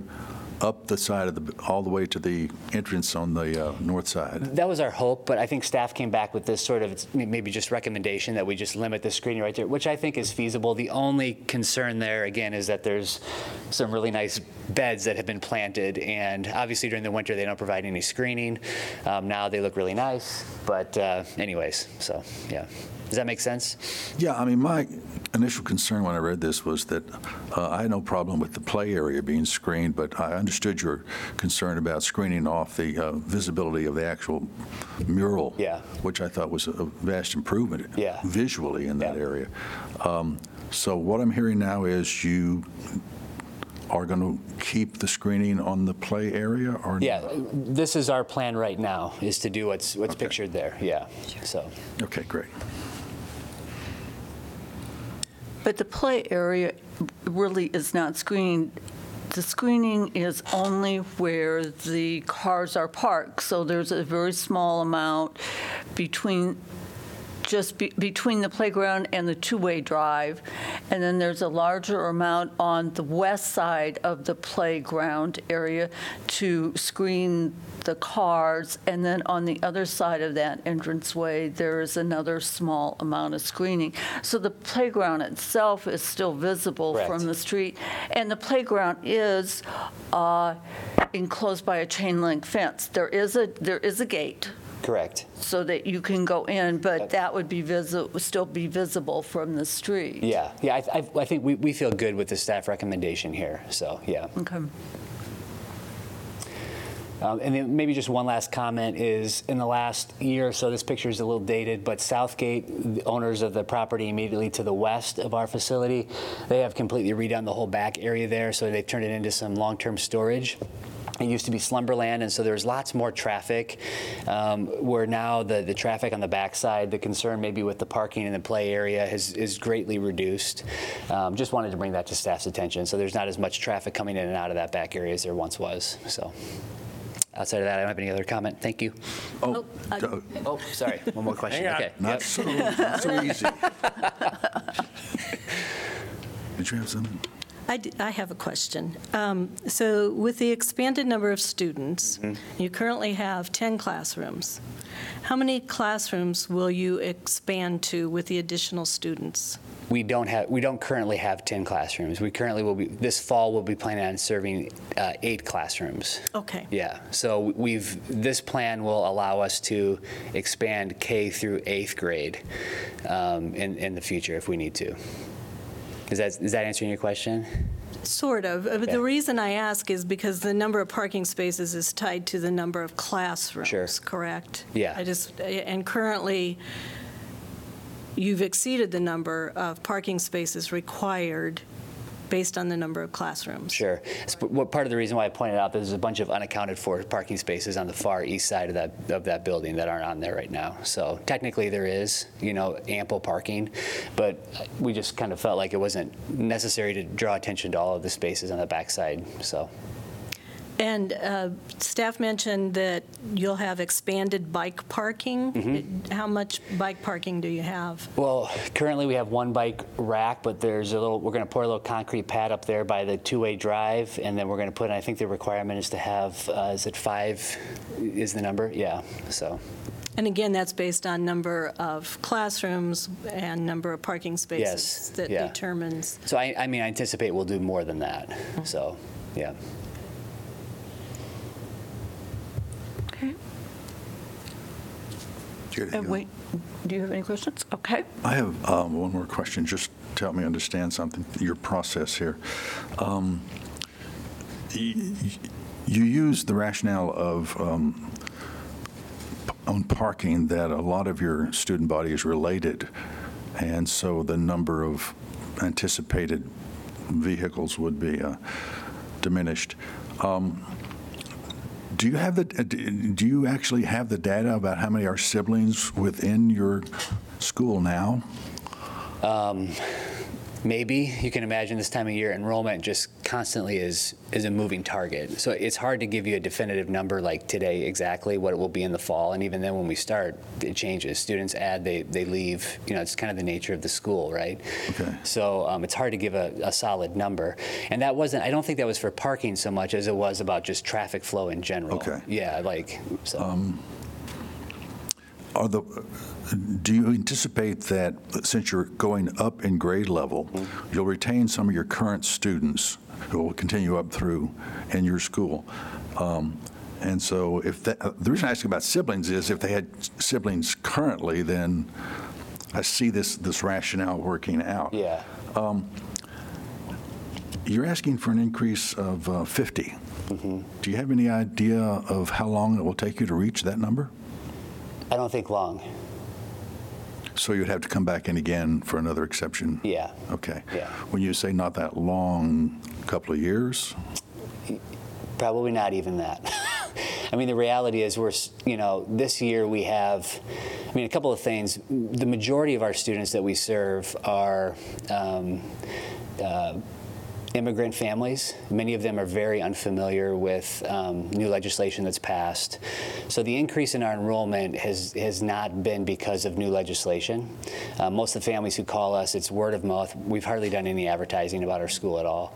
[0.63, 4.07] up the side of the, all the way to the entrance on the uh, north
[4.07, 4.55] side?
[4.55, 7.51] that was our hope, but I think staff came back with this sort of maybe
[7.51, 10.73] just recommendation that we just limit the screening right there, which I think is feasible.
[10.73, 13.19] The only concern there, again, is that there's
[13.69, 14.39] some really nice
[14.69, 18.59] beds that have been planted, and obviously during the winter they don't provide any screening.
[19.05, 22.65] Um, now they look really nice, but uh, anyways, so yeah.
[23.09, 23.77] Does that make sense?
[24.17, 24.87] Yeah, I mean, my
[25.33, 27.03] initial concern when I read this was that
[27.57, 31.05] uh, I had no problem with the play area being screened, but I understood your
[31.37, 34.47] concern about screening off the uh, visibility of the actual
[35.07, 35.55] mural.
[35.57, 35.79] Yeah.
[36.03, 37.87] Which I thought was a vast improvement.
[37.97, 38.19] Yeah.
[38.23, 39.21] Visually in that Yeah.
[39.21, 39.47] area.
[40.01, 40.37] Um,
[40.71, 42.63] So what I'm hearing now is you
[43.91, 46.97] are going to keep the screening on the play area or?
[46.99, 47.21] Yeah,
[47.53, 50.25] this is our plan right now, is to do what's, what's Okay.
[50.25, 51.05] pictured there, yeah,
[51.43, 51.69] so.
[52.01, 52.47] Okay, great.
[55.63, 56.73] But the play area
[57.25, 58.71] really is not screened.
[59.29, 65.39] The screening is only where the cars are parked, so there's a very small amount
[65.95, 66.57] between,
[67.43, 70.41] just be- between the playground and the two-way drive,
[70.89, 75.89] and then there's a larger amount on the west side of the playground area
[76.27, 77.53] to screen
[77.85, 82.95] the cars, and then on the other side of that entranceway, there is another small
[82.99, 83.93] amount of screening.
[84.21, 87.09] So the playground itself is still visible Correct.
[87.09, 87.77] from the street,
[88.11, 89.63] and the playground is
[90.11, 90.55] uh,
[91.13, 92.87] enclosed by a chain link fence.
[92.87, 94.49] There is a, there is a gate
[94.83, 95.25] Correct.
[95.35, 99.55] so that you can go in, but that would be visible, still be visible from
[99.55, 100.21] the street.
[100.23, 103.63] Yeah, yeah, I, I- I think we, we feel good with the staff recommendation here,
[103.69, 104.27] so, yeah.
[104.37, 104.57] Okay.
[107.21, 110.69] Um, And then maybe just one last comment is, in the last year or so,
[110.69, 112.65] this picture is a little dated, but Southgate,
[112.95, 116.09] the owners of the property immediately to the west of our facility,
[116.49, 119.55] they have completely redone the whole back area there, so they've turned it into some
[119.55, 120.57] long-term storage.
[121.19, 123.77] It used to be Slumberland, and so there was lots more traffic.
[124.27, 128.25] Um, where now the, the traffic on the backside, the concern maybe with the parking
[128.25, 130.63] in the play area has, is greatly reduced.
[131.11, 132.85] Um, just wanted to bring that to staff's attention.
[132.87, 135.21] So there's not as much traffic coming in and out of that back area as
[135.23, 135.99] there once was.
[136.07, 136.33] So
[137.35, 138.59] outside of that, I don't have any other comment.
[138.59, 138.91] Thank you.
[139.43, 140.99] Oh, uh, uh, Oh, sorry.
[141.13, 141.63] One more question.
[141.63, 141.81] Hang on.
[141.81, 141.91] Okay.
[141.99, 142.21] not Yep.
[142.23, 143.45] so, not so easy.
[146.57, 147.19] Did you have something?
[147.67, 148.97] I d- I have a question.
[149.13, 152.19] Um, So with the expanded number of students,
[152.57, 154.59] you currently have 10 classrooms.
[155.23, 159.57] How many classrooms will you expand to with the additional students?
[159.89, 162.19] We don't have, we don't currently have 10 classrooms.
[162.19, 166.19] We currently will be, this fall, we'll be planning on serving uh, eight classrooms.
[166.35, 166.67] Okay.
[166.71, 169.99] Yeah, so we've, this plan will allow us to
[170.33, 172.39] expand K through eighth grade
[173.07, 174.95] um, in, in the future if we need to.
[176.11, 177.45] Is that, is that answering your question?
[178.03, 178.65] Sort of.
[178.67, 178.91] Uh, But Okay.
[178.91, 182.51] the reason I ask is because the number of parking spaces is tied to the
[182.51, 183.69] number of classrooms.
[183.69, 183.87] Sure.
[184.03, 184.65] Correct?
[184.73, 184.93] Yeah.
[184.97, 186.57] I just, and currently,
[188.15, 191.61] you've exceeded the number of parking spaces required
[192.33, 193.71] based on the number of classrooms.
[193.71, 194.01] Sure.
[194.39, 196.79] What- Part of the reason why I pointed out that there's a bunch of unaccounted
[196.79, 200.03] for parking spaces on the far east side of that, of that building that aren't
[200.03, 200.75] on there right now.
[200.81, 203.69] So technically, there is, you know, ample parking,
[204.15, 204.43] but
[204.79, 208.01] we just kind of felt like it wasn't necessary to draw attention to all of
[208.01, 209.69] the spaces on the backside, so.
[210.79, 213.03] And uh, staff mentioned that
[213.35, 215.53] you'll have expanded bike parking.
[215.53, 216.11] Mm-hmm.
[216.11, 218.07] How much bike parking do you have?
[218.17, 221.63] Well, currently we have one bike rack, but there's a little, we're going to pour
[221.63, 224.73] a little concrete pad up there by the two-way drive, and then we're going to
[224.75, 227.57] put, I think the requirement is to have, uh, is it five,
[227.99, 228.71] is the number?
[228.73, 229.59] Yeah, so,
[230.17, 235.29] And again, that's based on number of classrooms and number of parking spaces Yes, that
[235.29, 235.47] yeah.
[235.47, 236.19] determines.
[236.25, 238.97] so I, I mean, I anticipate we'll do more than that, so,
[239.35, 239.53] yeah.
[245.73, 246.27] Do you- And wait,
[246.87, 247.65] do you have any questions?
[247.73, 248.03] Okay.
[248.23, 252.37] I have um, one more question, just to help me understand something, your process here.
[252.99, 253.41] Um,
[254.75, 255.39] y- y-
[255.85, 258.09] You use the rationale of, um,
[259.67, 262.87] on parking, that a lot of your student body is related,
[263.59, 265.13] and so the number of
[265.61, 266.49] anticipated
[267.09, 268.35] vehicles would be uh,
[269.21, 269.75] diminished.
[270.21, 270.63] Um,
[271.95, 272.63] Do you have the, uh,
[273.15, 276.83] do you actually have the data about how many are siblings within your
[277.39, 278.23] school now?
[280.63, 284.83] Maybe, you can imagine this time of year, enrollment just constantly is, is a moving
[284.83, 285.39] target.
[285.39, 288.69] So it's hard to give you a definitive number like today exactly what it will
[288.69, 289.33] be in the fall.
[289.33, 291.19] And even then, when we start, it changes.
[291.19, 294.31] Students add, they, they leave, you know, it's kind of the nature of the school,
[294.31, 294.59] right?
[294.91, 295.13] Okay.
[295.23, 297.57] So um, it's hard to give a, a solid number.
[297.89, 300.39] And that wasn't, I don't think that was for parking so much as it was
[300.39, 301.95] about just traffic flow in general.
[301.97, 302.21] Okay.
[302.27, 303.73] Yeah, like, so.
[305.55, 305.81] Are the,
[306.81, 310.49] do you anticipate that since you're going up in grade level,
[310.91, 312.97] you'll retain some of your current students
[313.29, 314.49] who will continue up through
[314.91, 315.65] in your school?
[316.17, 316.57] Um,
[317.01, 319.85] And so if that, uh, the reason I ask about siblings is if they had
[320.21, 321.85] siblings currently, then
[322.73, 324.93] I see this, this rationale working out.
[324.93, 325.21] yeah.
[327.65, 329.95] You're asking for an increase of uh, 50.
[330.81, 333.79] Do you have any idea of how long it will take you to reach that
[333.79, 334.09] number?
[335.11, 335.81] I don't think long.
[337.35, 339.81] So you'd have to come back in again for another exception?
[339.83, 340.11] Yeah.
[340.31, 340.63] Okay.
[340.73, 340.87] Yeah.
[341.09, 343.95] When you say not that long, couple of years?
[345.37, 346.53] Probably not even that.
[347.33, 348.31] I mean, the reality is, we're,
[348.65, 350.39] you know, this year we have,
[350.89, 351.79] I mean, a couple of things.
[351.89, 354.75] The majority of our students that we serve are
[355.09, 355.61] um,
[356.41, 356.75] uh,
[357.53, 358.53] immigrant families.
[358.69, 362.79] Many of them are very unfamiliar with um, new legislation that's passed.
[363.27, 367.55] So the increase in our enrollment has, has not been because of new legislation.
[367.99, 370.15] Uh, most of the families who call us, it's word of mouth.
[370.15, 372.55] We've hardly done any advertising about our school at all.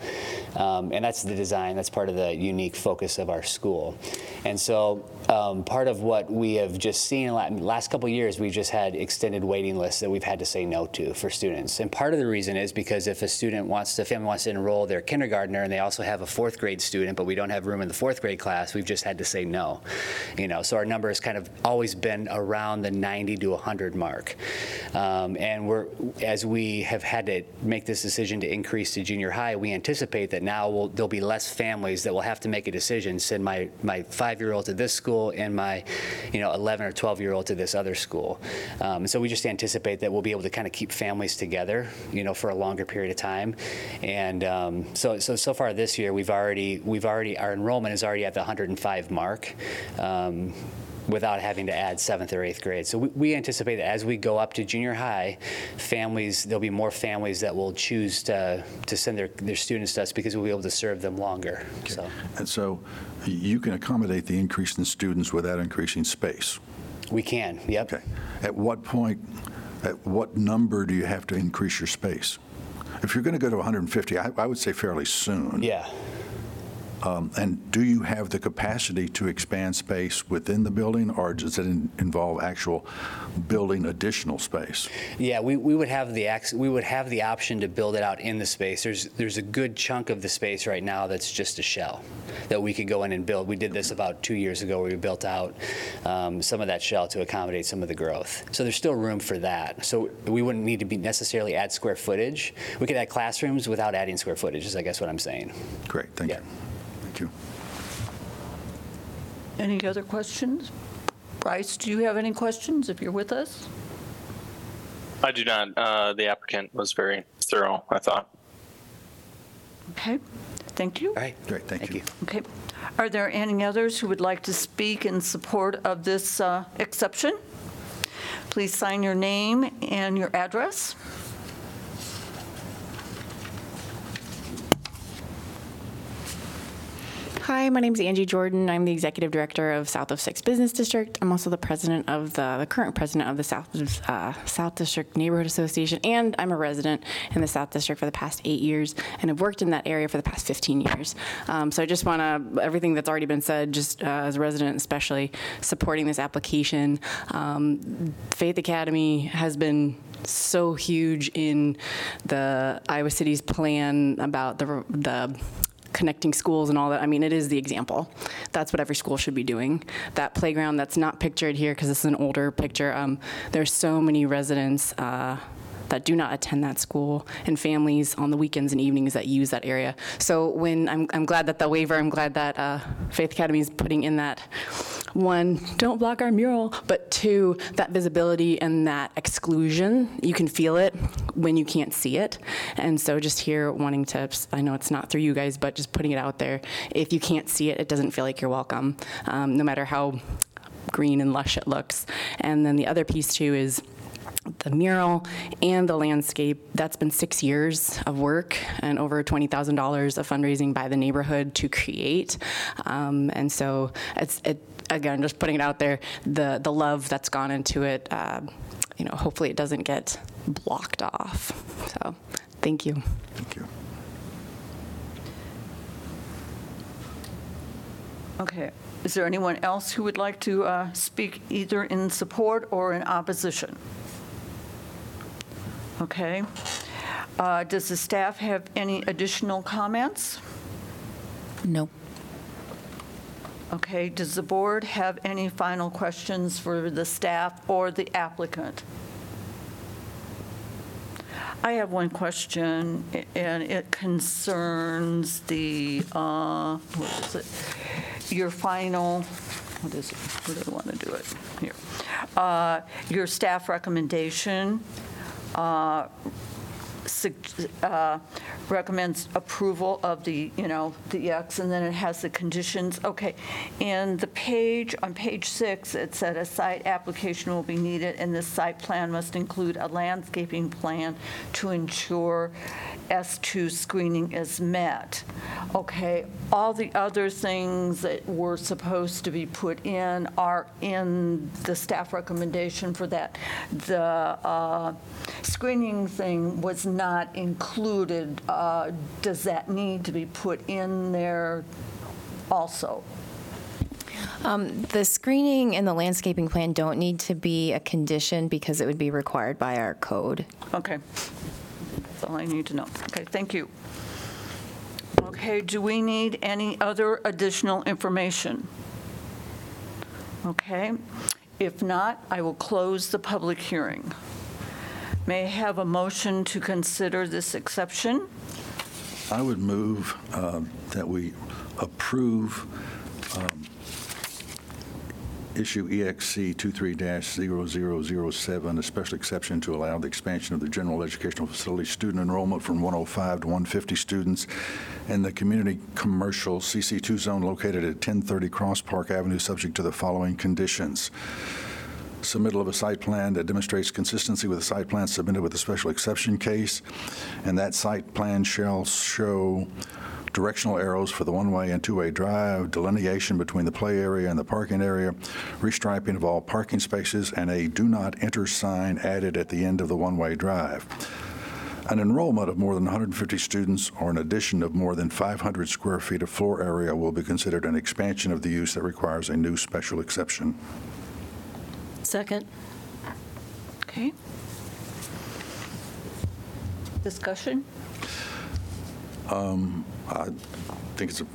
[0.55, 3.97] Um, and that's the design, that's part of the unique focus of our school.
[4.45, 8.39] And so um, part of what we have just seen in the last couple years,
[8.39, 11.79] we've just had extended waiting lists that we've had to say no to for students.
[11.79, 14.51] And part of the reason is because if a student wants to, family wants to
[14.51, 17.65] enroll their kindergartner and they also have a fourth grade student, but we don't have
[17.65, 19.81] room in the fourth grade class, we've just had to say no.
[20.37, 23.95] You know, so our number has kind of always been around the 90 to 100
[23.95, 24.35] mark.
[24.93, 25.87] Um, and we're,
[26.21, 30.29] as we have had to make this decision to increase to junior high, we anticipate
[30.29, 33.43] that now will there'll be less families that will have to make a decision, send
[33.43, 35.83] my, my five-year-old to this school and my,
[36.33, 38.39] you know, 11 or 12-year-old to this other school.
[38.81, 41.35] Um, and so we just anticipate that we'll be able to kind of keep families
[41.37, 43.55] together, you know, for a longer period of time.
[44.01, 48.03] And, Um, So, so, so far this year, we've already, we've already, our enrollment is
[48.03, 49.53] already at the 105 mark
[49.99, 50.53] um,
[51.07, 52.85] without having to add seventh or eighth grade.
[52.85, 55.37] So we- we anticipate that as we go up to junior high,
[55.77, 60.01] families, there'll be more families that will choose to, to send their, their students to
[60.01, 62.07] us because we'll be able to serve them longer, so.
[62.37, 62.79] And so
[63.25, 66.59] you can accommodate the increase in students without increasing space?
[67.11, 67.91] We can, yep.
[67.93, 68.03] Okay.
[68.43, 69.19] At what point,
[69.83, 72.37] at what number do you have to increase your space?
[73.03, 75.61] If you're going to go to 150, I I would say fairly soon.
[75.61, 75.87] Yeah.
[77.03, 81.59] Um, And do you have the capacity to expand space within the building, or does
[81.59, 82.85] it in- involve actual
[83.47, 84.89] building additional space?
[85.19, 88.01] Yeah, we, we would have the, ac- we would have the option to build it
[88.01, 88.81] out in the space.
[88.81, 92.01] There's, there's a good chunk of the space right now that's just a shell
[92.49, 93.47] that we could go in and build.
[93.47, 95.55] We did this about two years ago where we built out
[96.05, 98.43] um, some of that shell to accommodate some of the growth.
[98.55, 99.85] So there's still room for that.
[99.85, 102.55] So we wouldn't need to be necessarily add square footage.
[102.79, 105.53] We could add classrooms without adding square footage, is I guess what I'm saying.
[105.87, 106.37] Great, thank you.
[106.37, 106.66] Yeah.
[107.17, 107.37] Thank you.
[109.57, 110.71] Any other questions?
[111.39, 113.67] Bryce, do you have any questions if you're with us?
[115.23, 115.69] I do not.
[115.75, 118.29] Uh, the applicant was very thorough, I thought.
[119.91, 120.19] Okay,
[120.75, 121.09] thank you.
[121.09, 121.35] All right.
[121.47, 122.03] Great, thank you.
[122.23, 122.41] Okay.
[122.99, 127.35] Are there any others who would like to speak in support of this uh, exception?
[128.51, 130.95] Please sign your name and your address.
[137.47, 138.69] Hi, my name is Angie Jordan.
[138.69, 141.17] I'm the executive director of South of Six Business District.
[141.21, 143.69] I'm also the president of the, the current president of the South
[144.09, 148.11] uh, South District Neighborhood Association, and I'm a resident in the South District for the
[148.11, 151.15] past eight years, and have worked in that area for the past 15 years.
[151.47, 154.41] Um, so I just want to everything that's already been said, just uh, as a
[154.41, 155.31] resident, especially
[155.61, 156.99] supporting this application.
[157.31, 159.95] Um, Faith Academy has been
[160.25, 161.77] so huge in
[162.25, 165.33] the Iowa City's plan about the the
[165.93, 167.01] connecting schools and all that.
[167.01, 168.09] I mean, it is the example.
[168.51, 169.83] That's what every school should be doing.
[170.15, 172.93] That playground that's not pictured here because this is an older picture.
[172.93, 173.19] Um,
[173.51, 174.93] there's so many residents.
[174.93, 175.37] Uh,
[175.89, 179.49] that do not attend that school and families on the weekends and evenings that use
[179.51, 179.95] that area.
[180.19, 182.79] So when I'm, I'm glad that the waiver, I'm glad that uh,
[183.09, 184.41] Faith Academy is putting in that
[185.13, 190.77] one, don't block our mural, but two, that visibility and that exclusion, you can feel
[190.77, 190.93] it
[191.33, 192.37] when you can't see it.
[192.75, 195.91] And so just here wanting tips, I know it's not through you guys, but just
[195.91, 196.61] putting it out there.
[196.91, 200.19] If you can't see it, it doesn't feel like you're welcome, um, no matter how
[200.91, 202.05] green and lush it looks.
[202.39, 203.81] And then the other piece too is
[204.59, 205.25] the mural
[205.61, 206.59] and the landscape.
[206.75, 211.69] That's been six years of work and over $20,000 of fundraising by the neighborhood to
[211.69, 212.37] create.
[212.85, 217.29] Um, and so it's, it, again, just putting it out there, the, the love that's
[217.29, 218.41] gone into it, uh,
[218.97, 221.51] you know, hopefully it doesn't get blocked off.
[221.91, 222.15] So
[222.61, 223.01] thank you.
[223.35, 223.67] Thank you.
[228.39, 228.71] Okay.
[229.03, 233.03] Is there anyone else who would like to uh, speak either in support or in
[233.03, 233.75] opposition?
[236.01, 236.43] Okay.
[237.39, 240.39] Uh, Does the staff have any additional comments?
[241.63, 241.89] No.
[243.73, 248.83] Okay, does the board have any final questions for the staff or the applicant?
[251.63, 253.03] I have one question,
[253.35, 258.31] and it concerns the, uh, what is it?
[258.33, 259.23] Your final,
[259.81, 260.17] what is it?
[260.17, 261.25] Where do I want to do it?
[261.59, 261.73] Here.
[262.37, 264.79] Uh, Your staff recommendation
[265.57, 266.07] uh,
[267.83, 268.19] uh,
[268.69, 272.99] recommends approval of the, you know, the X, and then it has the conditions.
[273.03, 273.35] Okay.
[273.81, 278.33] And the page, on page six, it said a site application will be needed, and
[278.33, 281.15] this site plan must include a landscaping plan
[281.53, 282.51] to ensure
[283.09, 285.23] S2 screening is met.
[285.73, 291.75] Okay, all the other things that were supposed to be put in are in the
[291.75, 293.37] staff recommendation for that.
[293.85, 294.93] The uh,
[295.41, 298.41] screening thing was not included.
[298.47, 298.91] Uh,
[299.21, 301.63] Does that need to be put in there
[302.49, 303.03] also?
[304.43, 308.85] Um, The screening and the landscaping plan don't need to be a condition because it
[308.85, 310.45] would be required by our code.
[310.73, 310.97] Okay.
[311.95, 312.85] That's all I need to know.
[313.03, 313.69] Okay, thank you.
[315.23, 318.67] Okay, do we need any other additional information?
[320.45, 320.93] Okay,
[321.59, 324.11] if not, I will close the public hearing.
[325.27, 328.29] May I have a motion to consider this exception?
[329.29, 331.33] I would move um, that we
[331.79, 332.65] approve
[333.37, 333.63] um,
[335.53, 341.83] issue EXC 23-0007, a special exception to allow the expansion of the general educational facility
[341.83, 344.47] student enrollment from 105 to 150 students
[345.09, 349.91] in the community commercial CC2 zone located at 1030 Cross Park Avenue, subject to the
[349.91, 351.11] following conditions.
[352.21, 355.57] Submittal of a site plan that demonstrates consistency with the site plan submitted with a
[355.57, 356.81] special exception case,
[357.45, 359.67] and that site plan shall show
[360.33, 364.43] directional arrows for the one-way and two-way drive, delineation between the play area and the
[364.43, 365.13] parking area,
[365.61, 369.81] restriping of all parking spaces, and a do not enter sign added at the end
[369.81, 370.85] of the one-way drive.
[371.89, 376.01] An enrollment of more than 150 students or an addition of more than 500 square
[376.01, 379.37] feet of floor area will be considered an expansion of the use that requires a
[379.37, 380.53] new special exception.
[382.07, 382.45] Second.
[383.83, 384.13] Okay.
[387.03, 387.65] Discussion?
[390.07, 390.29] I
[390.95, 391.27] think it's a